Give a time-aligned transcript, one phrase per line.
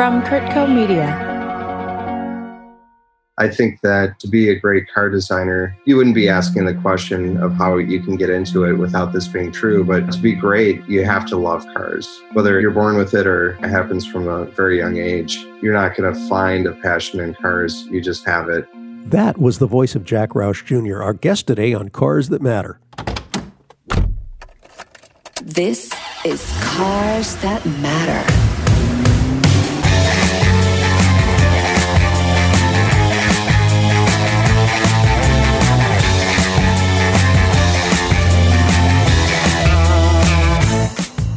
[0.00, 1.08] from Kurtco Media.
[3.36, 7.36] I think that to be a great car designer, you wouldn't be asking the question
[7.36, 9.84] of how you can get into it without this being true.
[9.84, 12.22] But to be great, you have to love cars.
[12.32, 15.94] Whether you're born with it or it happens from a very young age, you're not
[15.94, 17.84] going to find a passion in cars.
[17.90, 18.66] You just have it.
[19.10, 22.80] That was the voice of Jack Roush Jr., our guest today on Cars That Matter.
[25.42, 25.92] This
[26.24, 28.39] is Cars That Matter.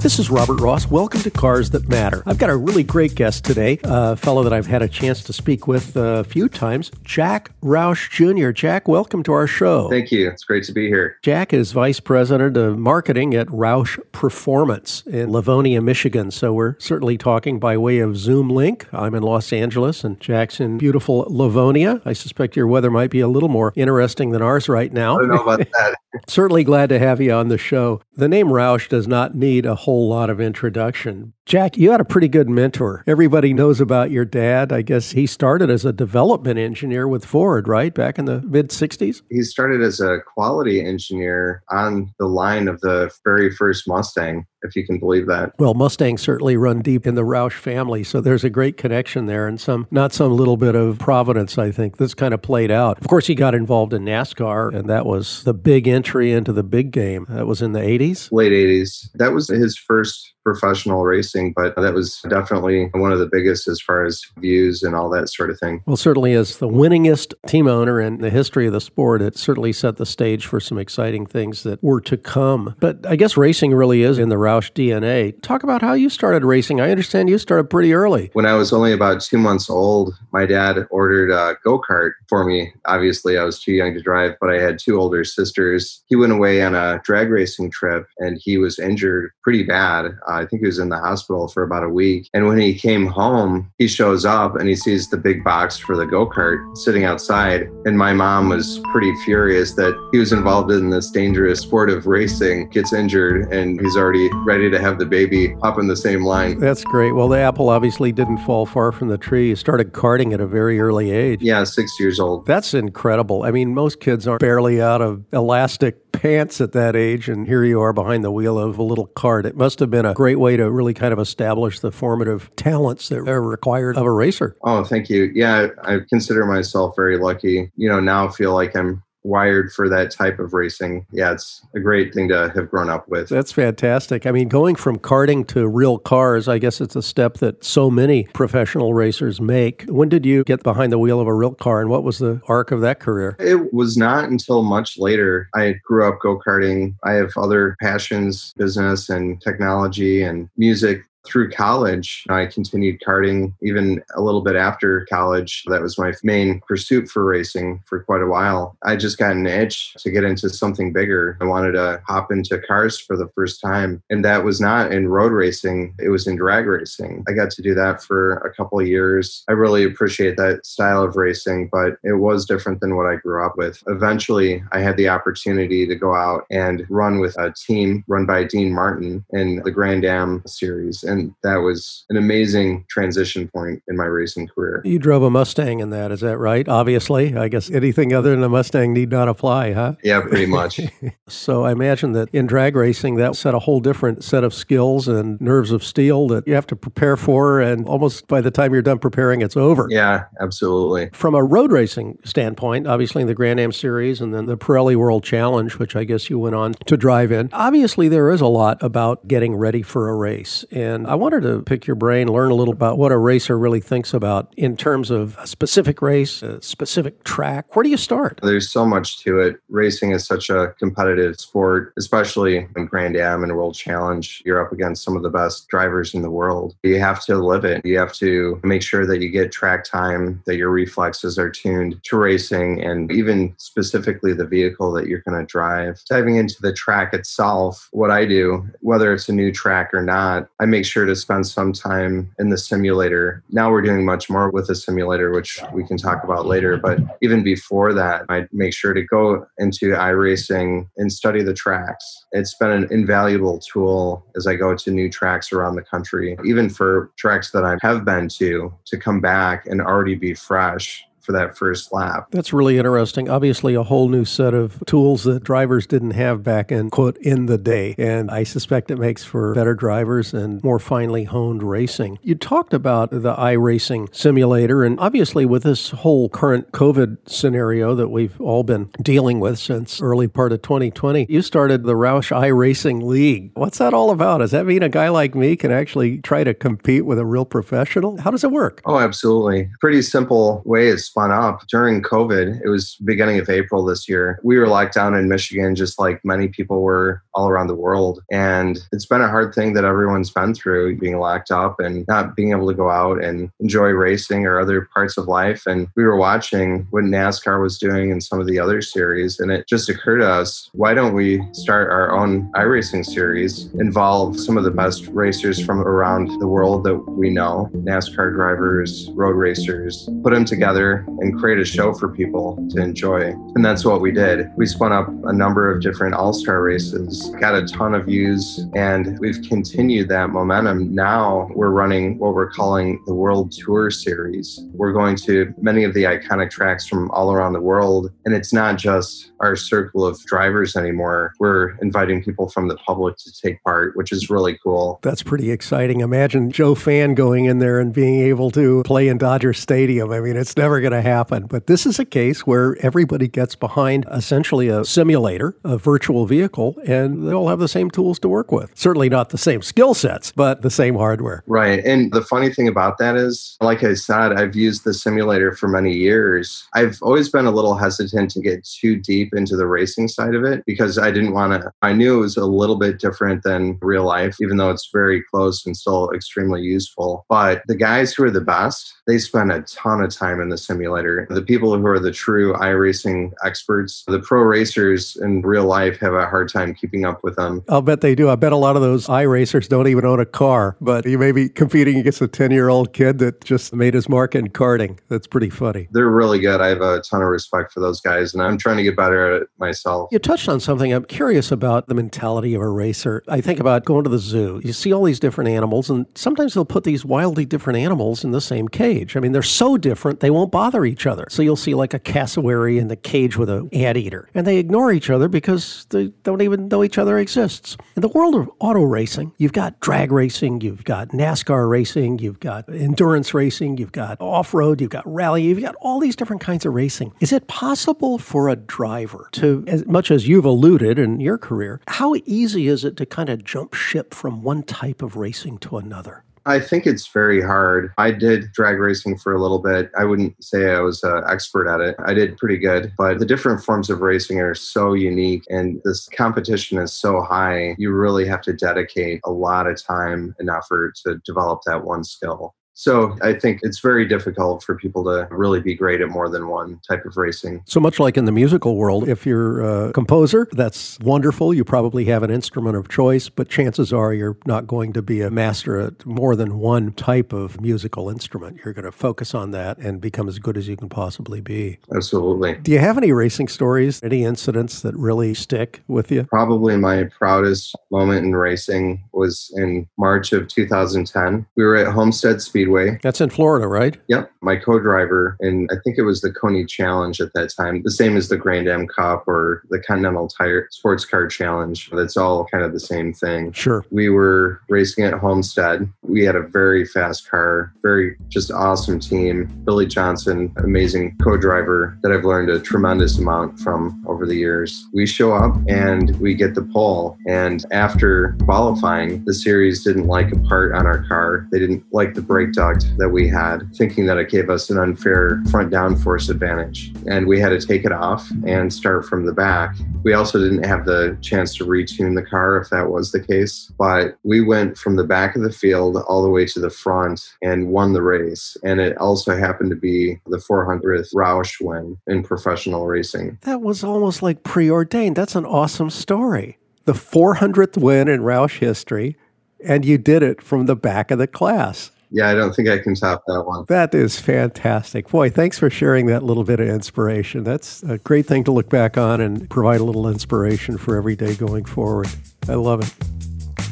[0.04, 0.86] This is Robert Ross.
[0.92, 2.24] Welcome to Cars That Matter.
[2.26, 5.32] I've got a really great guest today, a fellow that I've had a chance to
[5.32, 8.52] speak with a few times, Jack Roush Jr.
[8.52, 9.90] Jack, welcome to our show.
[9.90, 10.30] Thank you.
[10.30, 11.20] It's great to be here.
[11.22, 16.32] Jack is Vice President of Marketing at Roush Performance in Livonia, Michigan.
[16.32, 18.86] So we're certainly talking by way of Zoom link.
[18.92, 22.02] I'm in Los Angeles and Jack's in beautiful Livonia.
[22.04, 25.16] I suspect your weather might be a little more interesting than ours right now.
[25.16, 25.96] I don't know about that.
[26.28, 28.02] certainly glad to have you on the show.
[28.18, 31.34] The name Roush does not need a whole whole lot of introduction.
[31.46, 33.04] Jack, you had a pretty good mentor.
[33.06, 34.72] Everybody knows about your dad.
[34.72, 37.94] I guess he started as a development engineer with Ford, right?
[37.94, 39.22] Back in the mid 60s?
[39.30, 44.76] He started as a quality engineer on the line of the very first Mustang if
[44.76, 45.54] you can believe that.
[45.60, 49.48] Well, Mustangs certainly run deep in the Roush family, so there's a great connection there
[49.48, 51.98] and some, not some little bit of providence, I think.
[51.98, 53.00] This kind of played out.
[53.00, 56.64] Of course, he got involved in NASCAR, and that was the big entry into the
[56.64, 57.26] big game.
[57.30, 58.32] That was in the 80s?
[58.32, 59.10] Late 80s.
[59.16, 63.80] That was his first professional racing, but that was definitely one of the biggest as
[63.80, 65.82] far as views and all that sort of thing.
[65.86, 69.74] Well, certainly as the winningest team owner in the history of the sport, it certainly
[69.74, 72.76] set the stage for some exciting things that were to come.
[72.80, 75.40] But I guess racing really is in the Roush DNA.
[75.42, 76.82] Talk about how you started racing.
[76.82, 78.30] I understand you started pretty early.
[78.34, 82.44] When I was only about two months old, my dad ordered a go kart for
[82.44, 82.74] me.
[82.86, 86.04] Obviously, I was too young to drive, but I had two older sisters.
[86.08, 90.18] He went away on a drag racing trip and he was injured pretty bad.
[90.36, 92.30] I think he was in the hospital for about a week.
[92.34, 95.96] And when he came home, he shows up and he sees the big box for
[95.96, 97.70] the go kart sitting outside.
[97.86, 102.08] And my mom was pretty furious that he was involved in this dangerous sport of
[102.08, 106.24] racing, gets injured, and he's already ready to have the baby up in the same
[106.24, 106.60] line.
[106.60, 107.14] That's great.
[107.14, 109.50] Well, the apple obviously didn't fall far from the tree.
[109.50, 111.42] You started karting at a very early age.
[111.42, 112.46] Yeah, six years old.
[112.46, 113.44] That's incredible.
[113.44, 117.64] I mean, most kids are barely out of elastic pants at that age, and here
[117.66, 119.46] you are behind the wheel of a little cart.
[119.46, 123.10] It must have been a great way to really kind of establish the formative talents
[123.10, 124.56] that are required of a racer.
[124.64, 125.32] Oh, thank you.
[125.34, 127.72] Yeah, I consider myself very lucky.
[127.76, 131.06] You know, now feel like I'm wired for that type of racing.
[131.12, 133.30] Yeah, it's a great thing to have grown up with.
[133.30, 134.26] That's fantastic.
[134.26, 137.90] I mean, going from karting to real cars, I guess it's a step that so
[137.90, 139.84] many professional racers make.
[139.84, 142.42] When did you get behind the wheel of a real car and what was the
[142.48, 143.36] arc of that career?
[143.40, 145.50] It was not until much later.
[145.56, 146.96] I grew up go karting.
[147.04, 154.04] I have other passions, business and technology and music through college, I continued karting even
[154.16, 155.64] a little bit after college.
[155.68, 158.78] That was my main pursuit for racing for quite a while.
[158.84, 161.38] I just got an itch to get into something bigger.
[161.42, 164.04] I wanted to hop into cars for the first time.
[164.10, 167.24] And that was not in road racing, it was in drag racing.
[167.28, 169.44] I got to do that for a couple years.
[169.48, 173.46] I really appreciate that style of racing, but it was different than what I grew
[173.46, 173.82] up with.
[173.88, 178.44] Eventually, I had the opportunity to go out and run with a team run by
[178.44, 181.04] Dean Martin in the Grand Am series
[181.44, 184.82] that was an amazing transition point in my racing career.
[184.86, 186.68] You drove a Mustang in that, is that right?
[186.68, 189.96] Obviously, I guess anything other than a Mustang need not apply, huh?
[190.04, 190.80] Yeah, pretty much.
[191.28, 195.08] so I imagine that in drag racing, that set a whole different set of skills
[195.08, 198.74] and nerves of steel that you have to prepare for, and almost by the time
[198.74, 199.88] you're done preparing, it's over.
[199.90, 201.10] Yeah, absolutely.
[201.14, 204.96] From a road racing standpoint, obviously in the Grand Am Series and then the Pirelli
[204.96, 207.50] World Challenge, which I guess you went on to drive in.
[207.54, 211.62] Obviously, there is a lot about getting ready for a race, and I wanted to
[211.62, 215.12] pick your brain, learn a little about what a racer really thinks about in terms
[215.12, 217.76] of a specific race, a specific track.
[217.76, 218.40] Where do you start?
[218.44, 219.60] There's so much to it.
[219.70, 224.44] Racing is such a competitive sport, especially in Grand Am and World Challenge.
[224.46, 226.76] You're up against some of the best drivers in the world.
[226.84, 227.86] You have to live it.
[227.86, 232.02] You have to make sure that you get track time, that your reflexes are tuned
[232.04, 236.02] to racing, and even specifically the vehicle that you're going to drive.
[236.08, 240.48] Diving into the track itself, what I do, whether it's a new track or not,
[240.60, 243.44] I make sure sure to spend some time in the simulator.
[243.50, 246.78] Now we're doing much more with the simulator, which we can talk about later.
[246.78, 252.26] But even before that, I'd make sure to go into iRacing and study the tracks.
[252.32, 256.70] It's been an invaluable tool as I go to new tracks around the country, even
[256.70, 261.32] for tracks that I have been to, to come back and already be fresh for
[261.32, 262.28] that first lap.
[262.32, 263.30] That's really interesting.
[263.30, 267.46] Obviously, a whole new set of tools that drivers didn't have back in, quote, in
[267.46, 267.96] the day.
[267.98, 272.20] And I suspect it makes for better drivers and more finely honed racing.
[272.22, 274.84] You talked about the iRacing simulator.
[274.84, 280.02] And obviously, with this whole current COVID scenario that we've all been dealing with since
[280.02, 283.52] early part of 2020, you started the Roush iRacing League.
[283.54, 284.40] What's that all about?
[284.40, 287.46] Does that mean a guy like me can actually try to compete with a real
[287.46, 288.20] professional?
[288.20, 288.82] How does it work?
[288.86, 289.70] Oh, absolutely.
[289.80, 292.60] Pretty simple way is spun up during COVID.
[292.64, 294.40] It was beginning of April this year.
[294.44, 298.24] We were locked down in Michigan, just like many people were all around the world.
[298.32, 302.36] And it's been a hard thing that everyone's been through being locked up and not
[302.36, 305.68] being able to go out and enjoy racing or other parts of life.
[305.68, 309.40] And we were watching what NASCAR was doing in some of the other series.
[309.40, 314.40] And it just occurred to us why don't we start our own iRacing series, involve
[314.40, 319.36] some of the best racers from around the world that we know, NASCAR drivers, road
[319.36, 323.32] racers, put them together and create a show for people to enjoy.
[323.56, 324.48] And that's what we did.
[324.56, 328.66] We spun up a number of different all star races, got a ton of views,
[328.76, 330.94] and we've continued that momentum.
[330.94, 334.60] Now we're running what we're calling the World Tour Series.
[334.74, 338.12] We're going to many of the iconic tracks from all around the world.
[338.26, 341.34] And it's not just our circle of drivers anymore.
[341.40, 345.00] We're inviting people from the public to take part, which is really cool.
[345.02, 346.02] That's pretty exciting.
[346.02, 350.12] Imagine Joe Fan going in there and being able to play in Dodger Stadium.
[350.12, 351.46] I mean, it's never going to happen.
[351.46, 356.76] But this is a case where everybody gets behind essentially a simulator, a virtual vehicle,
[356.86, 358.72] and they all have the same tools to work with.
[358.76, 361.44] Certainly not the same skill sets, but the same hardware.
[361.48, 361.84] Right.
[361.84, 365.68] And the funny thing about that is, like I said, I've used the simulator for
[365.68, 366.68] many years.
[366.74, 370.44] I've always been a little hesitant to get too deep into the racing side of
[370.44, 373.78] it because I didn't want to, I knew it was a little bit different than
[373.82, 377.26] real life, even though it's very close and still extremely useful.
[377.30, 380.58] But the guys who are the best, they spend a ton of time in the
[380.58, 380.83] simulator.
[381.30, 386.14] The people who are the true iRacing experts, the pro racers in real life have
[386.14, 387.64] a hard time keeping up with them.
[387.70, 388.30] I'll bet they do.
[388.30, 391.32] I bet a lot of those iRacers don't even own a car, but you may
[391.32, 394.98] be competing against a 10 year old kid that just made his mark in karting.
[395.10, 395.88] That's pretty funny.
[395.92, 396.62] They're really good.
[396.62, 399.36] I have a ton of respect for those guys, and I'm trying to get better
[399.36, 400.10] at it myself.
[400.12, 400.92] You touched on something.
[400.94, 403.24] I'm curious about the mentality of a racer.
[403.28, 404.62] I think about going to the zoo.
[404.64, 408.32] You see all these different animals, and sometimes they'll put these wildly different animals in
[408.32, 409.16] the same cage.
[409.16, 411.26] I mean, they're so different, they won't bother each other.
[411.30, 414.92] So you'll see like a cassowary in the cage with an anteater, and they ignore
[414.92, 417.78] each other because they don't even know each other exists.
[417.96, 422.40] In the world of auto racing, you've got drag racing, you've got NASCAR racing, you've
[422.40, 426.42] got endurance racing, you've got off road, you've got rally, you've got all these different
[426.42, 427.14] kinds of racing.
[427.20, 431.82] Is it possible for a driver to, as much as you've alluded in your career,
[431.88, 435.78] how easy is it to kind of jump ship from one type of racing to
[435.78, 436.24] another?
[436.46, 437.94] I think it's very hard.
[437.98, 439.90] I did drag racing for a little bit.
[439.98, 441.96] I wouldn't say I was an expert at it.
[442.06, 446.08] I did pretty good, but the different forms of racing are so unique and this
[446.10, 447.76] competition is so high.
[447.78, 452.04] You really have to dedicate a lot of time and effort to develop that one
[452.04, 452.54] skill.
[452.74, 456.48] So I think it's very difficult for people to really be great at more than
[456.48, 457.62] one type of racing.
[457.66, 461.54] So much like in the musical world, if you're a composer, that's wonderful.
[461.54, 465.22] You probably have an instrument of choice, but chances are you're not going to be
[465.22, 468.60] a master at more than one type of musical instrument.
[468.64, 471.78] You're going to focus on that and become as good as you can possibly be.
[471.96, 472.56] Absolutely.
[472.56, 476.24] Do you have any racing stories, any incidents that really stick with you?
[476.24, 481.46] Probably my proudest moment in racing was in March of 2010.
[481.56, 482.98] We were at Homestead Speed Speedway.
[483.02, 483.98] That's in Florida, right?
[484.08, 484.32] Yep.
[484.42, 487.92] My co driver, and I think it was the Koni Challenge at that time, the
[487.92, 491.90] same as the Grand Am Cup or the Continental Tire Sports Car Challenge.
[491.92, 493.52] That's all kind of the same thing.
[493.52, 493.86] Sure.
[493.92, 495.92] We were racing at Homestead.
[496.04, 499.46] We had a very fast car, very just awesome team.
[499.66, 504.86] Billy Johnson, amazing co driver that I've learned a tremendous amount from over the years.
[504.94, 507.18] We show up and we get the pole.
[507.28, 511.48] And after qualifying, the series didn't like a part on our car.
[511.52, 514.78] They didn't like the brake duct that we had, thinking that it gave us an
[514.78, 516.94] unfair front downforce advantage.
[517.08, 519.76] And we had to take it off and start from the back.
[520.04, 523.72] We also didn't have the chance to retune the car if that was the case.
[523.78, 527.34] But we went from the back of the field all the way to the front
[527.42, 528.56] and won the race.
[528.64, 533.38] And it also happened to be the 400th Roush win in professional racing.
[533.42, 535.16] That was almost like preordained.
[535.16, 536.58] That's an awesome story.
[536.86, 539.18] The 400th win in Roush history
[539.64, 541.92] and you did it from the back of the class.
[542.16, 543.66] Yeah, I don't think I can top that one.
[543.70, 545.10] That is fantastic.
[545.10, 547.44] Boy, thanks for sharing that little bit of inspiration.
[547.44, 551.16] That's a great thing to look back on and provide a little inspiration for every
[551.16, 552.08] day going forward.
[552.48, 552.94] I love it.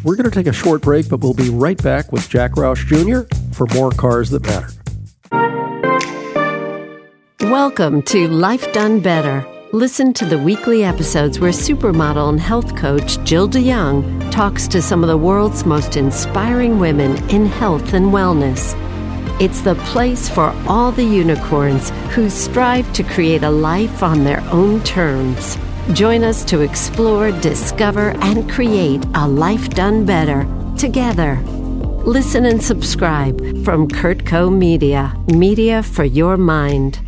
[0.04, 2.88] We're going to take a short break, but we'll be right back with Jack Roush
[2.88, 3.32] Jr.
[3.54, 4.70] for more Cars That Matter.
[7.42, 9.51] Welcome to Life Done Better.
[9.74, 14.82] Listen to the weekly episodes where supermodel and health coach Jill de Jong talks to
[14.82, 18.76] some of the world's most inspiring women in health and wellness.
[19.40, 24.42] It's the place for all the unicorns who strive to create a life on their
[24.52, 25.58] own terms.
[25.94, 30.46] Join us to explore, discover, and create a life done better
[30.78, 31.38] together.
[32.06, 37.00] Listen and subscribe from Kurtco Media, media for your mind.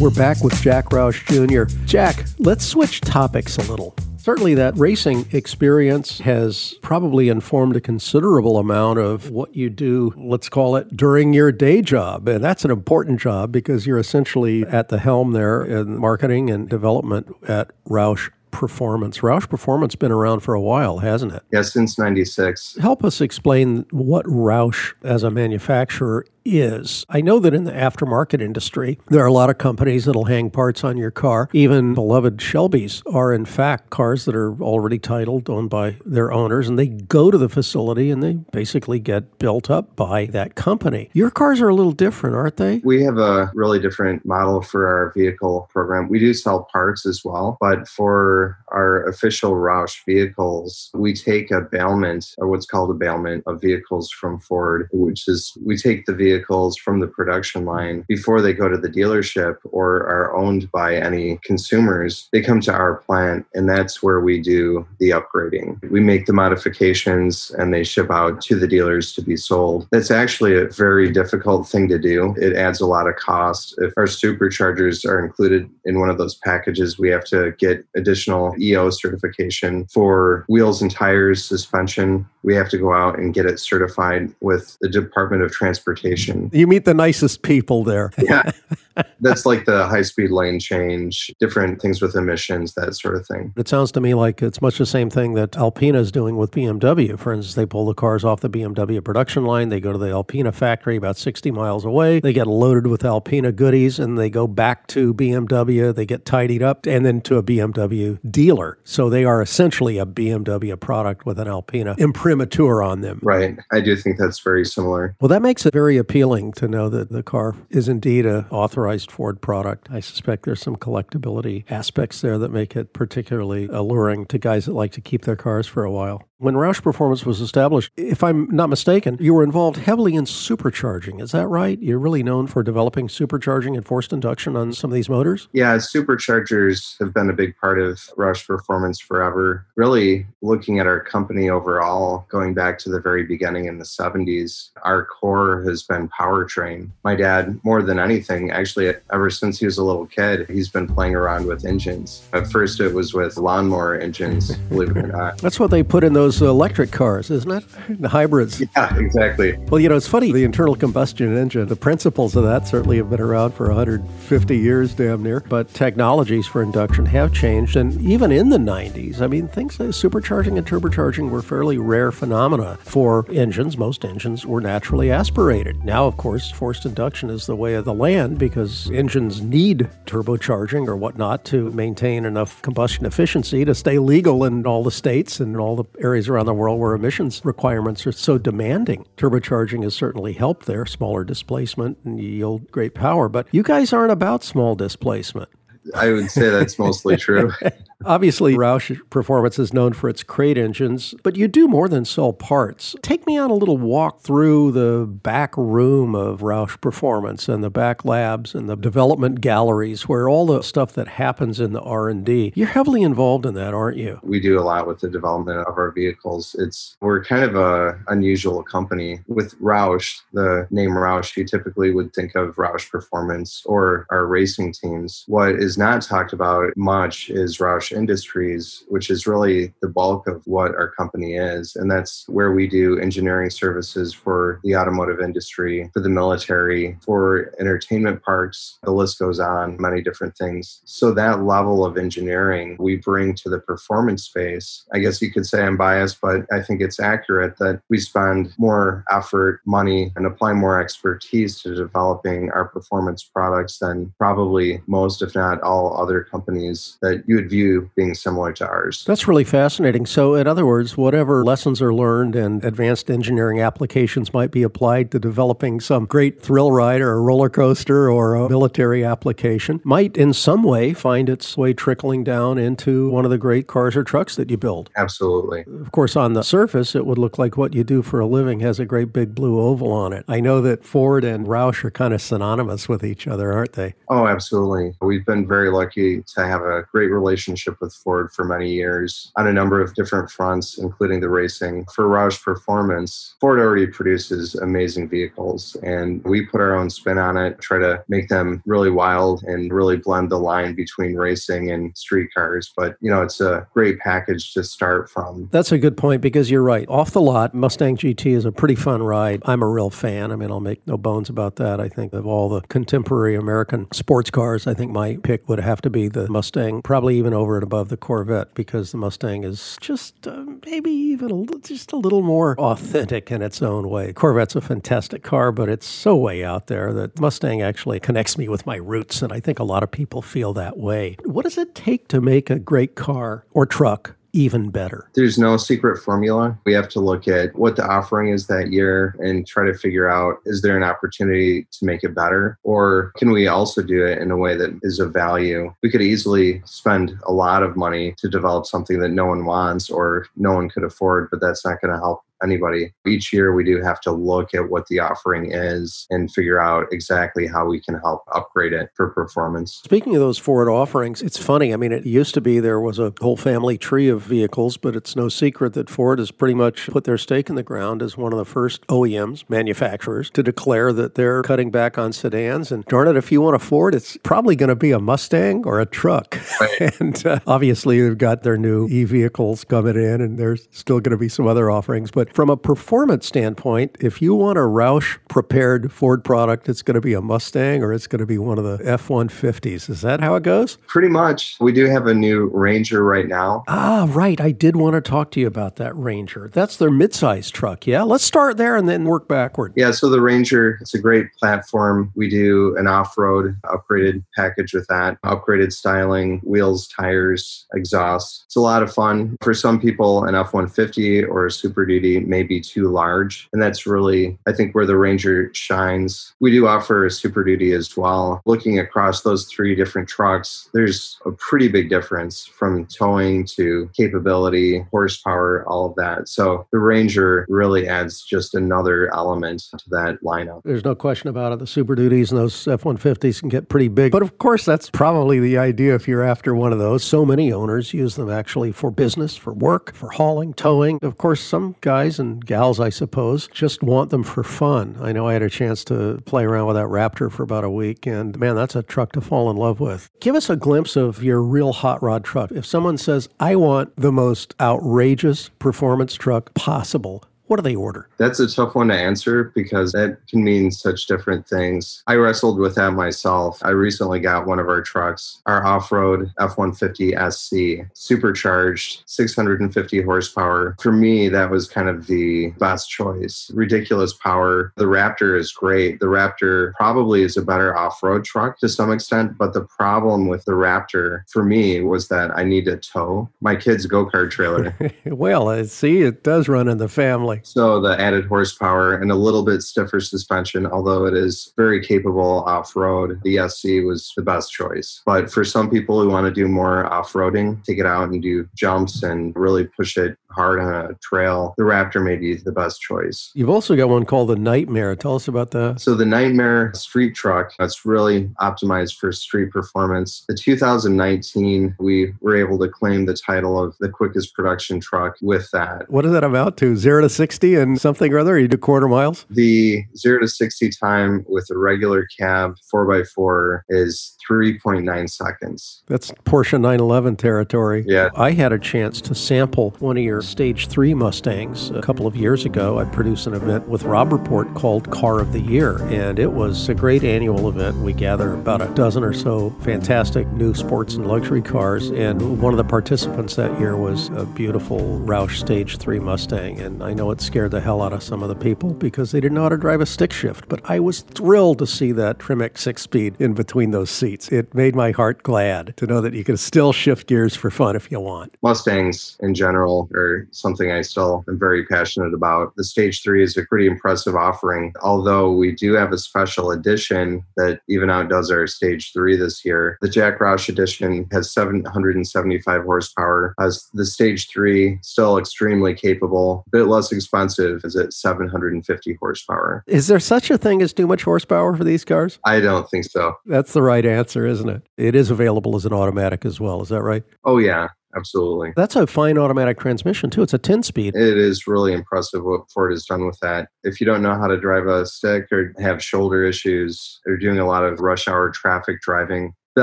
[0.00, 1.70] We're back with Jack Roush Jr.
[1.84, 3.94] Jack, let's switch topics a little.
[4.16, 10.48] Certainly, that racing experience has probably informed a considerable amount of what you do, let's
[10.48, 12.28] call it, during your day job.
[12.28, 16.66] And that's an important job because you're essentially at the helm there in marketing and
[16.66, 19.18] development at Roush Performance.
[19.18, 21.42] Roush Performance has been around for a while, hasn't it?
[21.52, 22.78] Yeah, since 96.
[22.80, 27.04] Help us explain what Roush as a manufacturer is.
[27.08, 30.50] I know that in the aftermarket industry, there are a lot of companies that'll hang
[30.50, 31.48] parts on your car.
[31.52, 36.68] Even beloved Shelbys are, in fact, cars that are already titled, owned by their owners,
[36.68, 41.10] and they go to the facility and they basically get built up by that company.
[41.12, 42.78] Your cars are a little different, aren't they?
[42.84, 46.08] We have a really different model for our vehicle program.
[46.08, 51.60] We do sell parts as well, but for our official Roush vehicles, we take a
[51.60, 56.14] bailment, or what's called a bailment of vehicles from Ford, which is we take the
[56.14, 60.70] vehicle vehicles from the production line before they go to the dealership or are owned
[60.70, 65.68] by any consumers, they come to our plant and that's where we do the upgrading.
[65.90, 69.88] We make the modifications and they ship out to the dealers to be sold.
[69.90, 72.34] That's actually a very difficult thing to do.
[72.38, 73.74] It adds a lot of cost.
[73.78, 78.54] If our superchargers are included in one of those packages, we have to get additional
[78.60, 82.26] EO certification for wheels and tires, suspension.
[82.42, 86.66] We have to go out and get it certified with the Department of Transportation you
[86.66, 88.12] meet the nicest people there.
[88.18, 88.50] yeah.
[89.20, 93.52] That's like the high speed lane change, different things with emissions, that sort of thing.
[93.56, 96.50] It sounds to me like it's much the same thing that Alpina is doing with
[96.50, 97.18] BMW.
[97.18, 100.10] For instance, they pull the cars off the BMW production line, they go to the
[100.10, 104.46] Alpina factory about 60 miles away, they get loaded with Alpina goodies, and they go
[104.46, 108.78] back to BMW, they get tidied up, and then to a BMW dealer.
[108.84, 113.20] So they are essentially a BMW product with an Alpina imprimatur on them.
[113.22, 113.58] Right.
[113.70, 115.14] I do think that's very similar.
[115.20, 118.79] Well, that makes it very appealing to know that the car is indeed a authorized
[119.10, 119.88] Ford product.
[119.90, 124.72] I suspect there's some collectability aspects there that make it particularly alluring to guys that
[124.72, 126.24] like to keep their cars for a while.
[126.40, 131.20] When Roush Performance was established, if I'm not mistaken, you were involved heavily in supercharging.
[131.20, 131.78] Is that right?
[131.82, 135.48] You're really known for developing supercharging and forced induction on some of these motors?
[135.52, 139.66] Yeah, superchargers have been a big part of Roush Performance forever.
[139.76, 144.70] Really looking at our company overall, going back to the very beginning in the 70s,
[144.82, 146.88] our core has been powertrain.
[147.04, 150.86] My dad, more than anything, actually, ever since he was a little kid, he's been
[150.86, 152.26] playing around with engines.
[152.32, 155.38] At first, it was with lawnmower engines, believe it or not.
[155.38, 157.64] That's what they put in those those electric cars, isn't it?
[158.00, 158.62] The hybrids.
[158.76, 159.58] Yeah, exactly.
[159.68, 160.32] Well, you know, it's funny.
[160.32, 164.94] The internal combustion engine, the principles of that certainly have been around for 150 years,
[164.94, 165.40] damn near.
[165.40, 167.76] But technologies for induction have changed.
[167.76, 172.12] And even in the 90s, I mean, things like supercharging and turbocharging were fairly rare
[172.12, 173.76] phenomena for engines.
[173.76, 175.84] Most engines were naturally aspirated.
[175.84, 178.59] Now, of course, forced induction is the way of the land because
[178.90, 184.84] engines need turbocharging or whatnot to maintain enough combustion efficiency to stay legal in all
[184.84, 188.36] the states and all the areas areas around the world where emissions requirements are so
[188.36, 189.06] demanding.
[189.16, 193.28] Turbocharging has certainly helped there, smaller displacement and yield great power.
[193.28, 195.48] But you guys aren't about small displacement.
[195.94, 197.52] I would say that's mostly true.
[198.04, 202.32] Obviously, Roush Performance is known for its crate engines, but you do more than sell
[202.32, 202.96] parts.
[203.02, 207.68] Take me on a little walk through the back room of Roush Performance and the
[207.68, 212.54] back labs and the development galleries where all the stuff that happens in the R&D.
[212.54, 214.18] You're heavily involved in that, aren't you?
[214.22, 216.56] We do a lot with the development of our vehicles.
[216.58, 219.20] It's we're kind of a unusual company.
[219.28, 224.72] With Roush, the name Roush, you typically would think of Roush Performance or our racing
[224.72, 225.24] teams.
[225.26, 230.42] What is not talked about much is Roush Industries, which is really the bulk of
[230.46, 231.76] what our company is.
[231.76, 237.52] And that's where we do engineering services for the automotive industry, for the military, for
[237.58, 238.78] entertainment parks.
[238.82, 240.80] The list goes on, many different things.
[240.84, 244.84] So that level of engineering we bring to the performance space.
[244.92, 248.52] I guess you could say I'm biased, but I think it's accurate that we spend
[248.58, 255.22] more effort, money, and apply more expertise to developing our performance products than probably most,
[255.22, 259.04] if not all, other companies that you would view being similar to ours.
[259.06, 260.06] That's really fascinating.
[260.06, 265.10] So, in other words, whatever lessons are learned and advanced engineering applications might be applied
[265.12, 270.16] to developing some great thrill ride or a roller coaster or a military application might
[270.16, 274.04] in some way find its way trickling down into one of the great cars or
[274.04, 274.90] trucks that you build.
[274.96, 275.64] Absolutely.
[275.80, 278.60] Of course, on the surface, it would look like what you do for a living
[278.60, 280.24] has a great big blue oval on it.
[280.28, 283.94] I know that Ford and Roush are kind of synonymous with each other, aren't they?
[284.08, 284.94] Oh, absolutely.
[285.00, 289.46] We've been very lucky to have a great relationship with Ford for many years on
[289.46, 291.86] a number of different fronts, including the racing.
[291.94, 292.10] For
[292.44, 297.78] Performance, Ford already produces amazing vehicles, and we put our own spin on it, try
[297.78, 302.72] to make them really wild and really blend the line between racing and street cars.
[302.76, 305.48] But, you know, it's a great package to start from.
[305.52, 306.86] That's a good point because you're right.
[306.88, 309.42] Off the lot, Mustang GT is a pretty fun ride.
[309.44, 310.32] I'm a real fan.
[310.32, 311.80] I mean, I'll make no bones about that.
[311.80, 315.80] I think of all the contemporary American sports cars, I think my pick would have
[315.82, 320.26] to be the Mustang, probably even over above the Corvette because the Mustang is just
[320.26, 324.12] uh, maybe even a, just a little more authentic in its own way.
[324.12, 328.48] Corvette's a fantastic car, but it's so way out there that Mustang actually connects me
[328.48, 331.16] with my roots, and I think a lot of people feel that way.
[331.24, 335.08] What does it take to make a great car or truck even better?
[335.14, 336.58] There's no secret formula.
[336.64, 340.10] We have to look at what the offering is that year and try to figure
[340.10, 342.58] out is there an opportunity to make it better?
[342.62, 345.74] Or can we also do it in a way that is of value?
[345.82, 349.90] We could easily spend a lot of money to develop something that no one wants
[349.90, 352.92] or no one could afford, but that's not going to help anybody.
[353.06, 356.86] Each year, we do have to look at what the offering is and figure out
[356.92, 359.80] exactly how we can help upgrade it for performance.
[359.84, 361.72] Speaking of those Ford offerings, it's funny.
[361.72, 364.96] I mean, it used to be there was a whole family tree of vehicles, but
[364.96, 368.16] it's no secret that Ford has pretty much put their stake in the ground as
[368.16, 372.72] one of the first OEMs, manufacturers, to declare that they're cutting back on sedans.
[372.72, 375.64] And darn it, if you want a Ford, it's probably going to be a Mustang
[375.66, 376.38] or a truck.
[376.60, 376.94] Right.
[377.00, 381.12] and uh, obviously, they've got their new e vehicles coming in, and there's still going
[381.12, 382.10] to be some other offerings.
[382.10, 386.94] But from a performance standpoint, if you want a Roush prepared Ford product, it's going
[386.94, 389.90] to be a Mustang or it's going to be one of the F 150s.
[389.90, 390.76] Is that how it goes?
[390.86, 391.56] Pretty much.
[391.60, 393.64] We do have a new Ranger right now.
[393.68, 394.40] Ah, right.
[394.40, 396.50] I did want to talk to you about that Ranger.
[396.52, 397.86] That's their midsize truck.
[397.86, 398.02] Yeah.
[398.02, 399.72] Let's start there and then work backward.
[399.76, 399.90] Yeah.
[399.90, 402.12] So the Ranger, it's a great platform.
[402.14, 408.44] We do an off road upgraded package with that, upgraded styling, wheels, tires, exhaust.
[408.46, 409.36] It's a lot of fun.
[409.42, 413.48] For some people, an F 150 or a Super Duty may be too large.
[413.52, 416.34] And that's really, I think, where the Ranger shines.
[416.40, 418.42] We do offer a Super Duty as well.
[418.46, 424.84] Looking across those three different trucks, there's a pretty big difference from towing to capability,
[424.90, 426.28] horsepower, all of that.
[426.28, 430.62] So the Ranger really adds just another element to that lineup.
[430.64, 431.58] There's no question about it.
[431.58, 434.12] The Super Duties and those F 150s can get pretty big.
[434.12, 437.04] But of course, that's probably the idea if you're after one of those.
[437.04, 440.98] So many owners use them actually for business, for work, for hauling, towing.
[441.02, 444.96] Of course, some guys and gals, I suppose, just want them for fun.
[445.00, 447.70] I know I had a chance to play around with that Raptor for about a
[447.70, 450.08] week, and man, that's a truck to fall in love with.
[450.20, 452.50] Give us a glimpse of your real hot rod truck.
[452.52, 458.08] If someone says, I want the most outrageous performance truck possible, what do they order?
[458.16, 462.04] That's a tough one to answer because that can mean such different things.
[462.06, 463.58] I wrestled with that myself.
[463.64, 470.02] I recently got one of our trucks, our off road F 150 SC, supercharged, 650
[470.02, 470.76] horsepower.
[470.80, 473.50] For me, that was kind of the best choice.
[473.52, 474.72] Ridiculous power.
[474.76, 475.98] The Raptor is great.
[475.98, 480.28] The Raptor probably is a better off road truck to some extent, but the problem
[480.28, 484.30] with the Raptor for me was that I need to tow my kid's go kart
[484.30, 484.72] trailer.
[485.06, 487.39] well, uh, see, it does run in the family.
[487.42, 492.44] So the added horsepower and a little bit stiffer suspension, although it is very capable
[492.44, 495.02] off road, the SC was the best choice.
[495.06, 498.22] But for some people who want to do more off roading, take it out and
[498.22, 502.52] do jumps and really push it hard on a trail, the Raptor may be the
[502.52, 503.32] best choice.
[503.34, 504.94] You've also got one called the Nightmare.
[504.94, 505.80] Tell us about that.
[505.80, 510.24] So the Nightmare street truck, that's really optimized for street performance.
[510.28, 515.50] The 2019, we were able to claim the title of the quickest production truck with
[515.52, 515.90] that.
[515.90, 516.76] What does that amount to?
[516.76, 517.29] Zero to 60?
[517.30, 518.36] 60 and something or other?
[518.40, 519.24] You do quarter miles?
[519.30, 525.84] The zero to 60 time with a regular cab 4x4 is 3.9 seconds.
[525.86, 527.84] That's Porsche 911 territory.
[527.86, 528.08] Yeah.
[528.16, 532.16] I had a chance to sample one of your Stage 3 Mustangs a couple of
[532.16, 532.80] years ago.
[532.80, 536.68] I produced an event with Robb Report called Car of the Year, and it was
[536.68, 537.76] a great annual event.
[537.76, 542.52] We gather about a dozen or so fantastic new sports and luxury cars, and one
[542.52, 547.12] of the participants that year was a beautiful Roush Stage 3 Mustang, and I know
[547.12, 549.48] it scared the hell out of some of the people because they didn't know how
[549.48, 553.34] to drive a stick shift, but I was thrilled to see that Tremec 6-speed in
[553.34, 554.30] between those seats.
[554.30, 557.76] It made my heart glad to know that you can still shift gears for fun
[557.76, 558.36] if you want.
[558.42, 562.54] Mustangs in general are something I still am very passionate about.
[562.56, 567.24] The Stage 3 is a pretty impressive offering, although we do have a special edition
[567.36, 569.78] that even outdoes our Stage 3 this year.
[569.80, 576.50] The Jack Roush edition has 775 horsepower, as the Stage 3 still extremely capable, a
[576.50, 579.64] bit less expensive, is at 750 horsepower.
[579.66, 582.18] Is there such a thing as too much horsepower for these cars?
[582.24, 583.14] I don't think so.
[583.26, 584.62] That's the right answer, isn't it?
[584.76, 586.62] It is available as an automatic as well.
[586.62, 587.02] Is that right?
[587.24, 587.68] Oh, yeah.
[587.96, 588.52] Absolutely.
[588.54, 590.22] That's a fine automatic transmission, too.
[590.22, 590.94] It's a 10 speed.
[590.94, 593.48] It is really impressive what Ford has done with that.
[593.64, 597.40] If you don't know how to drive a stick or have shoulder issues or doing
[597.40, 599.62] a lot of rush hour traffic driving, the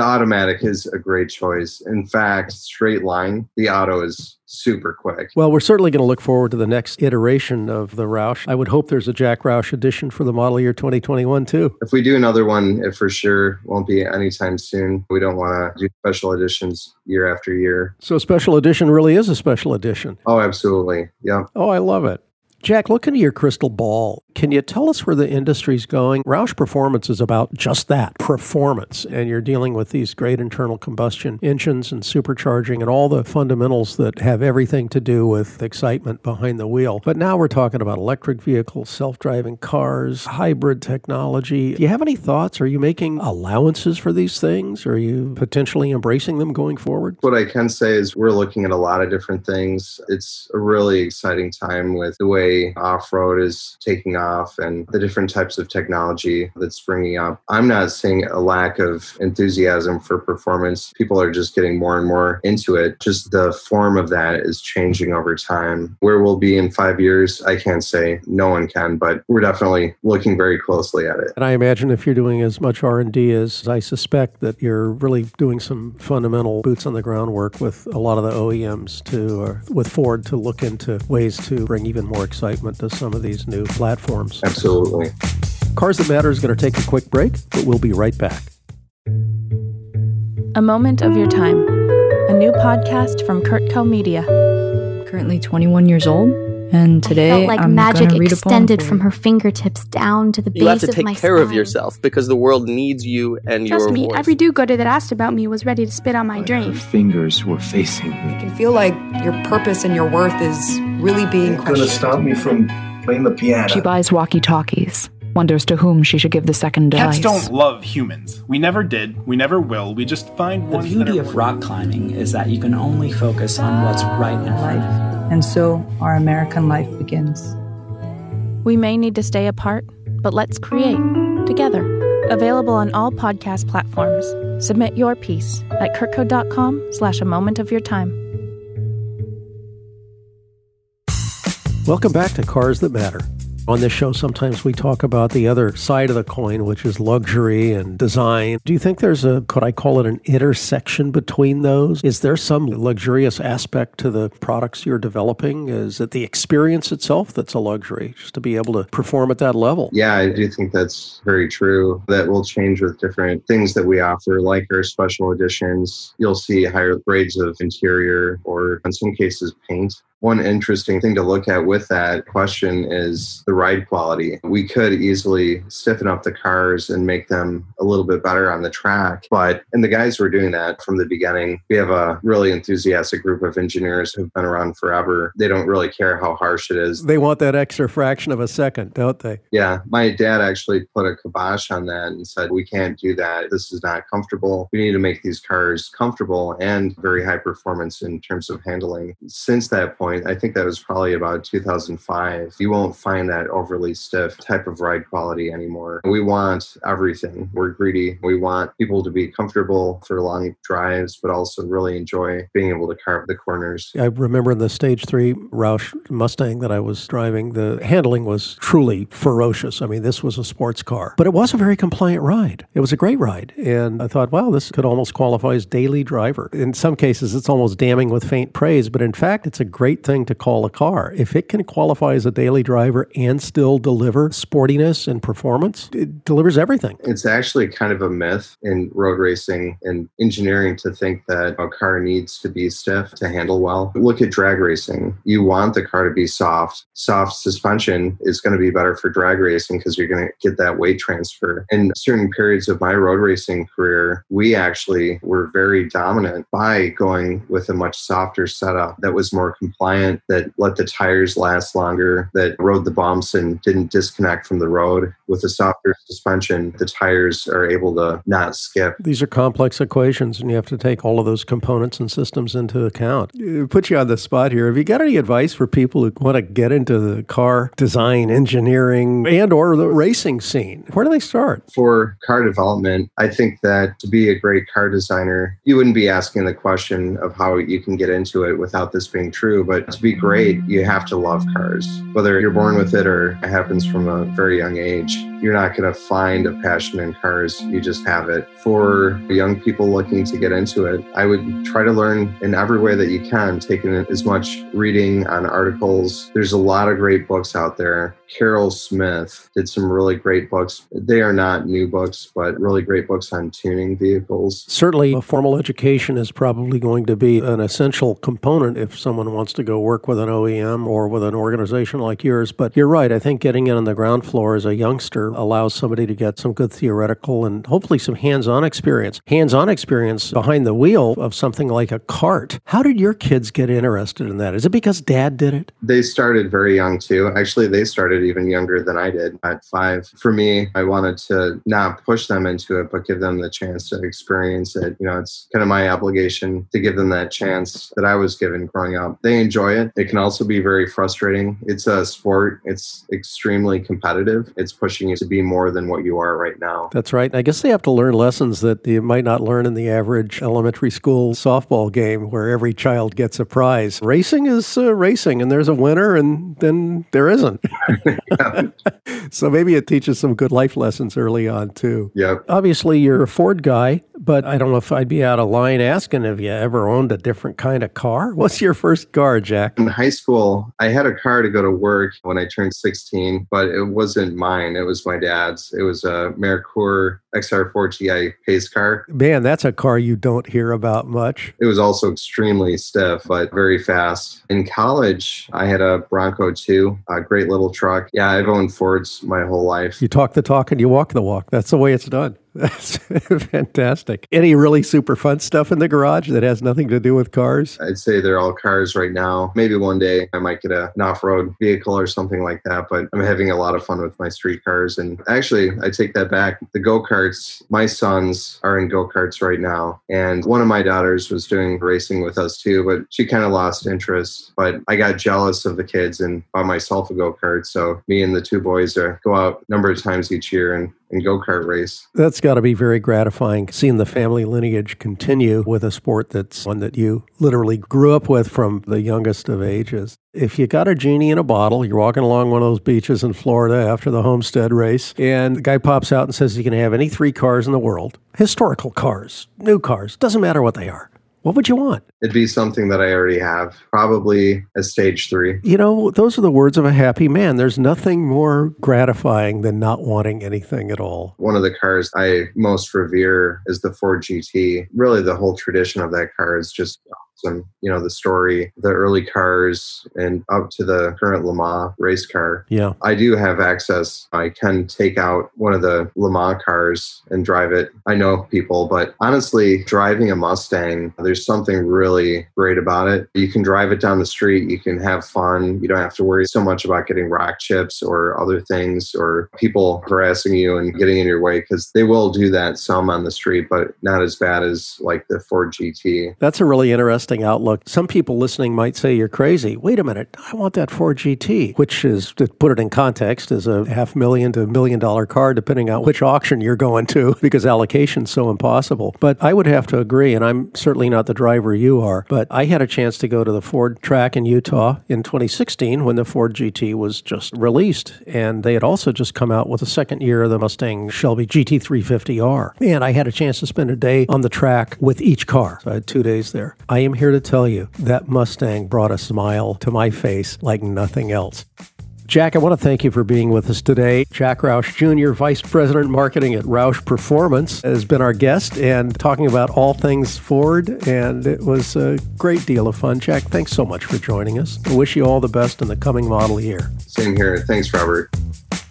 [0.00, 1.80] automatic is a great choice.
[1.86, 5.30] In fact, straight line, the auto is super quick.
[5.36, 8.46] Well, we're certainly going to look forward to the next iteration of the Roush.
[8.48, 11.76] I would hope there's a Jack Roush edition for the model year 2021 too.
[11.82, 15.04] If we do another one, it for sure won't be anytime soon.
[15.10, 17.96] We don't want to do special editions year after year.
[18.00, 20.18] So special edition really is a special edition.
[20.26, 21.08] Oh, absolutely.
[21.22, 21.44] Yeah.
[21.54, 22.22] Oh, I love it.
[22.62, 24.24] Jack, look into your crystal ball.
[24.34, 26.22] Can you tell us where the industry's going?
[26.24, 29.04] Roush Performance is about just that performance.
[29.04, 33.96] And you're dealing with these great internal combustion engines and supercharging and all the fundamentals
[33.96, 37.00] that have everything to do with excitement behind the wheel.
[37.04, 41.74] But now we're talking about electric vehicles, self driving cars, hybrid technology.
[41.74, 42.60] Do you have any thoughts?
[42.60, 44.84] Are you making allowances for these things?
[44.84, 47.16] Are you potentially embracing them going forward?
[47.20, 50.00] What I can say is we're looking at a lot of different things.
[50.08, 54.98] It's a really exciting time with the way off road is taking off and the
[54.98, 57.42] different types of technology that's springing up.
[57.48, 60.92] I'm not seeing a lack of enthusiasm for performance.
[60.96, 63.00] People are just getting more and more into it.
[63.00, 65.96] Just the form of that is changing over time.
[66.00, 68.20] Where we'll be in five years, I can't say.
[68.26, 71.32] No one can, but we're definitely looking very closely at it.
[71.36, 75.24] And I imagine if you're doing as much R&D as I suspect that you're really
[75.36, 79.40] doing some fundamental boots on the ground work with a lot of the OEMs to,
[79.40, 83.22] or with Ford to look into ways to bring even more excitement to some of
[83.22, 84.40] these new platforms.
[84.44, 85.10] Absolutely.
[85.74, 88.44] Cars That Matter is going to take a quick break, but we'll be right back.
[90.54, 91.66] A Moment of Your Time,
[92.28, 94.22] a new podcast from Kurtco Media.
[95.08, 96.30] Currently 21 years old,
[96.72, 99.84] and today I felt like I'm magic gonna read a poem extended from her fingertips
[99.86, 102.68] down to the You have to take of my care of yourself because the world
[102.68, 104.16] needs you and Trust your me, voice.
[104.16, 106.76] every do-gooder that asked about me was ready to spit on my drink.
[106.76, 108.34] fingers were facing me.
[108.34, 112.20] You can feel like your purpose and your worth is really being It's gonna stop
[112.20, 112.68] me from
[113.04, 113.68] playing the piano.
[113.68, 117.82] She buys walkie talkies, wonders to whom she should give the second Cats don't love
[117.82, 118.42] humans.
[118.48, 119.26] We never did.
[119.26, 119.94] We never will.
[119.94, 122.74] We just find The ones beauty that are of rock climbing is that you can
[122.74, 125.08] only focus on what's right in front of you.
[125.30, 127.54] And so our American life begins.
[128.64, 129.84] We may need to stay apart,
[130.20, 130.98] but let's create
[131.46, 131.84] together.
[132.28, 134.26] Available on all podcast platforms.
[134.64, 138.10] Submit your piece at kurtco.com slash a moment of your time.
[141.88, 143.18] Welcome back to Cars That Matter.
[143.66, 147.00] On this show, sometimes we talk about the other side of the coin, which is
[147.00, 148.58] luxury and design.
[148.66, 152.04] Do you think there's a, could I call it an intersection between those?
[152.04, 155.70] Is there some luxurious aspect to the products you're developing?
[155.70, 159.38] Is it the experience itself that's a luxury, just to be able to perform at
[159.38, 159.88] that level?
[159.94, 162.02] Yeah, I do think that's very true.
[162.08, 166.14] That will change with different things that we offer, like our special editions.
[166.18, 169.94] You'll see higher grades of interior or, in some cases, paint.
[170.20, 174.40] One interesting thing to look at with that question is the ride quality.
[174.42, 178.62] We could easily stiffen up the cars and make them a little bit better on
[178.62, 179.26] the track.
[179.30, 183.22] But, and the guys were doing that from the beginning, we have a really enthusiastic
[183.22, 185.32] group of engineers who've been around forever.
[185.38, 187.04] They don't really care how harsh it is.
[187.04, 189.38] They want that extra fraction of a second, don't they?
[189.52, 193.50] Yeah, my dad actually put a kibosh on that and said, We can't do that.
[193.50, 194.68] This is not comfortable.
[194.72, 199.14] We need to make these cars comfortable and very high performance in terms of handling.
[199.28, 202.54] Since that point, point, I think that was probably about 2005.
[202.58, 206.00] You won't find that overly stiff type of ride quality anymore.
[206.04, 207.50] We want everything.
[207.52, 208.18] We're greedy.
[208.22, 212.88] We want people to be comfortable for long drives, but also really enjoy being able
[212.88, 213.92] to carve the corners.
[213.98, 218.56] I remember in the stage three Roush Mustang that I was driving, the handling was
[218.60, 219.82] truly ferocious.
[219.82, 222.66] I mean, this was a sports car, but it was a very compliant ride.
[222.74, 223.52] It was a great ride.
[223.58, 226.48] And I thought, wow, this could almost qualify as daily driver.
[226.52, 229.97] In some cases, it's almost damning with faint praise, but in fact, it's a great
[230.02, 231.12] thing to call a car.
[231.16, 236.24] If it can qualify as a daily driver and still deliver sportiness and performance, it
[236.24, 236.98] delivers everything.
[237.04, 241.68] It's actually kind of a myth in road racing and engineering to think that a
[241.68, 243.92] car needs to be stiff to handle well.
[243.94, 245.16] Look at drag racing.
[245.24, 246.86] You want the car to be soft.
[246.94, 250.58] Soft suspension is going to be better for drag racing because you're going to get
[250.58, 251.66] that weight transfer.
[251.70, 257.44] In certain periods of my road racing career, we actually were very dominant by going
[257.48, 259.78] with a much softer setup that was more compliant,
[260.28, 264.68] that let the tires last longer, that rode the bumps and didn't disconnect from the
[264.68, 265.14] road.
[265.26, 268.96] With a softer suspension, the tires are able to not skip.
[268.98, 272.54] These are complex equations, and you have to take all of those components and systems
[272.54, 273.30] into account.
[273.34, 274.66] It put you on the spot here.
[274.66, 278.30] Have you got any advice for people who want to get into the car design,
[278.30, 280.84] engineering, and or the racing scene?
[280.92, 281.62] Where do they start?
[281.72, 286.08] For car development, I think that to be a great car designer, you wouldn't be
[286.08, 289.64] asking the question of how you can get into it without this being true.
[289.64, 292.02] But to be great, you have to love cars.
[292.12, 295.76] Whether you're born with it or it happens from a very young age, you're not
[295.76, 297.60] going to find a passion in cars.
[297.60, 298.48] You just have it.
[298.58, 302.80] For young people looking to get into it, I would try to learn in every
[302.80, 306.30] way that you can, taking as much reading on articles.
[306.34, 308.16] There's a lot of great books out there.
[308.36, 310.86] Carroll Smith did some really great books.
[310.92, 314.64] They are not new books, but really great books on tuning vehicles.
[314.68, 319.54] Certainly, a formal education is probably going to be an essential component if someone wants
[319.54, 322.52] to go work with an OEM or with an organization like yours.
[322.52, 323.10] But you're right.
[323.10, 326.38] I think getting in on the ground floor as a youngster allows somebody to get
[326.38, 329.20] some good theoretical and hopefully some hands on experience.
[329.26, 332.58] Hands on experience behind the wheel of something like a cart.
[332.64, 334.54] How did your kids get interested in that?
[334.54, 335.72] Is it because dad did it?
[335.82, 337.32] They started very young too.
[337.36, 340.06] Actually, they started even younger than I did at five.
[340.16, 343.88] For me, I wanted to not push them into it, but give them the chance
[343.90, 344.96] to experience it.
[345.00, 348.36] You know, it's kind of my obligation to give them that chance that I was
[348.36, 349.18] given growing up.
[349.22, 349.92] They enjoy it.
[349.96, 351.58] It can also be very frustrating.
[351.66, 354.52] It's a sport, it's extremely competitive.
[354.56, 356.88] It's pushing you to be more than what you are right now.
[356.92, 357.34] That's right.
[357.34, 360.42] I guess they have to learn lessons that you might not learn in the average
[360.42, 364.00] elementary school softball game where every child gets a prize.
[364.02, 367.60] Racing is uh, racing, and there's a winner, and then there isn't.
[369.30, 372.10] so maybe it teaches some good life lessons early on, too.
[372.14, 372.44] Yep.
[372.48, 375.80] Obviously, you're a Ford guy, but I don't know if I'd be out of line
[375.80, 378.34] asking if you ever owned a different kind of car.
[378.34, 379.78] What's your first car, Jack?
[379.78, 383.46] In high school, I had a car to go to work when I turned 16,
[383.50, 384.76] but it wasn't mine.
[384.76, 385.72] It was my dad's.
[385.72, 389.06] It was a Merkur XR4Ti pace car.
[389.08, 391.54] Man, that's a car you don't hear about much.
[391.58, 394.42] It was also extremely stiff, but very fast.
[394.50, 398.10] In college, I had a Bronco 2, a great little truck.
[398.12, 400.02] Yeah, I've owned Fords my whole life.
[400.02, 401.50] You talk the talk and you walk the walk.
[401.50, 402.36] That's the way it's done.
[402.58, 402.96] That's
[403.50, 404.26] fantastic.
[404.32, 407.78] Any really super fun stuff in the garage that has nothing to do with cars?
[407.80, 409.52] I'd say they're all cars right now.
[409.54, 412.86] Maybe one day I might get a, an off road vehicle or something like that,
[412.90, 414.98] but I'm having a lot of fun with my street cars.
[414.98, 416.58] And actually, I take that back.
[416.72, 420.00] The go karts, my sons are in go karts right now.
[420.08, 423.52] And one of my daughters was doing racing with us too, but she kind of
[423.52, 424.52] lost interest.
[424.56, 427.66] But I got jealous of the kids and bought myself a go kart.
[427.66, 430.74] So me and the two boys are, go out a number of times each year
[430.74, 432.06] and and go kart race.
[432.14, 436.66] That's got to be very gratifying seeing the family lineage continue with a sport that's
[436.66, 440.16] one that you literally grew up with from the youngest of ages.
[440.32, 443.24] If you got a genie in a bottle, you're walking along one of those beaches
[443.24, 446.72] in Florida after the Homestead race, and the guy pops out and says you can
[446.72, 450.88] have any three cars in the world historical cars, new cars, doesn't matter what they
[450.88, 451.10] are.
[451.42, 452.04] What would you want?
[452.20, 455.60] It'd be something that I already have, probably a stage three.
[455.62, 457.56] You know, those are the words of a happy man.
[457.56, 461.34] There's nothing more gratifying than not wanting anything at all.
[461.38, 464.88] One of the cars I most revere is the Ford GT.
[464.94, 467.00] Really, the whole tradition of that car is just
[467.44, 467.68] awesome.
[467.80, 472.26] You know, the story, the early cars, and up to the current Le Mans race
[472.26, 472.66] car.
[472.68, 472.94] Yeah.
[473.02, 474.28] I do have access.
[474.32, 477.90] I can take out one of the Le Mans cars and drive it.
[478.06, 483.28] I know people, but honestly, driving a Mustang, there's something really great about it.
[483.34, 485.80] You can drive it down the street, you can have fun.
[485.80, 489.50] You don't have to worry so much about getting rock chips or other things or
[489.56, 493.24] people harassing you and getting in your way because they will do that some on
[493.24, 496.34] the street, but not as bad as like the Ford GT.
[496.38, 497.82] That's a really interesting outlook.
[497.86, 499.76] Some people listening might say you're crazy.
[499.76, 503.52] Wait a minute, I want that Ford GT, which is, to put it in context,
[503.52, 507.06] is a half million to a million dollar car, depending on which auction you're going
[507.06, 509.14] to, because allocation's so impossible.
[509.20, 512.48] But I would have to agree, and I'm certainly not the driver you are, but
[512.50, 516.16] I had a chance to go to the Ford track in Utah in 2016 when
[516.16, 518.14] the Ford GT was just released.
[518.26, 521.46] And they had also just come out with the second year of the Mustang Shelby
[521.46, 522.72] GT350R.
[522.80, 525.80] And I had a chance to spend a day on the track with each car.
[525.82, 526.76] So I had two days there.
[526.88, 530.82] I am here to tell you that Mustang brought a smile to my face like
[530.82, 531.66] nothing else.
[532.28, 534.26] Jack, I want to thank you for being with us today.
[534.30, 539.46] Jack Roush Jr., Vice President Marketing at Roush Performance, has been our guest and talking
[539.46, 541.08] about all things Ford.
[541.08, 543.18] And it was a great deal of fun.
[543.18, 544.78] Jack, thanks so much for joining us.
[544.84, 546.90] I wish you all the best in the coming model year.
[546.98, 547.64] Same here.
[547.66, 548.30] Thanks, Robert.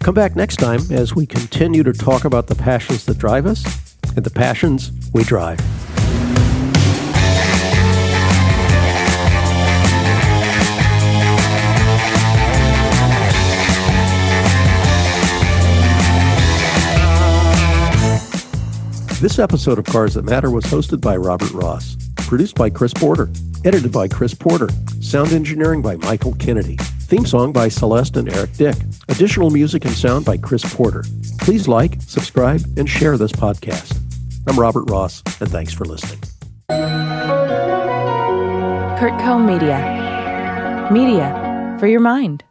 [0.00, 3.64] Come back next time as we continue to talk about the passions that drive us
[4.16, 5.60] and the passions we drive.
[19.20, 23.28] This episode of Cars That Matter was hosted by Robert Ross, produced by Chris Porter,
[23.64, 24.68] edited by Chris Porter,
[25.00, 28.76] sound engineering by Michael Kennedy, theme song by Celeste and Eric Dick,
[29.08, 31.02] additional music and sound by Chris Porter.
[31.38, 33.98] Please like, subscribe, and share this podcast.
[34.46, 36.20] I'm Robert Ross, and thanks for listening.
[39.00, 40.88] CurtCo Media.
[40.92, 42.44] Media for your mind.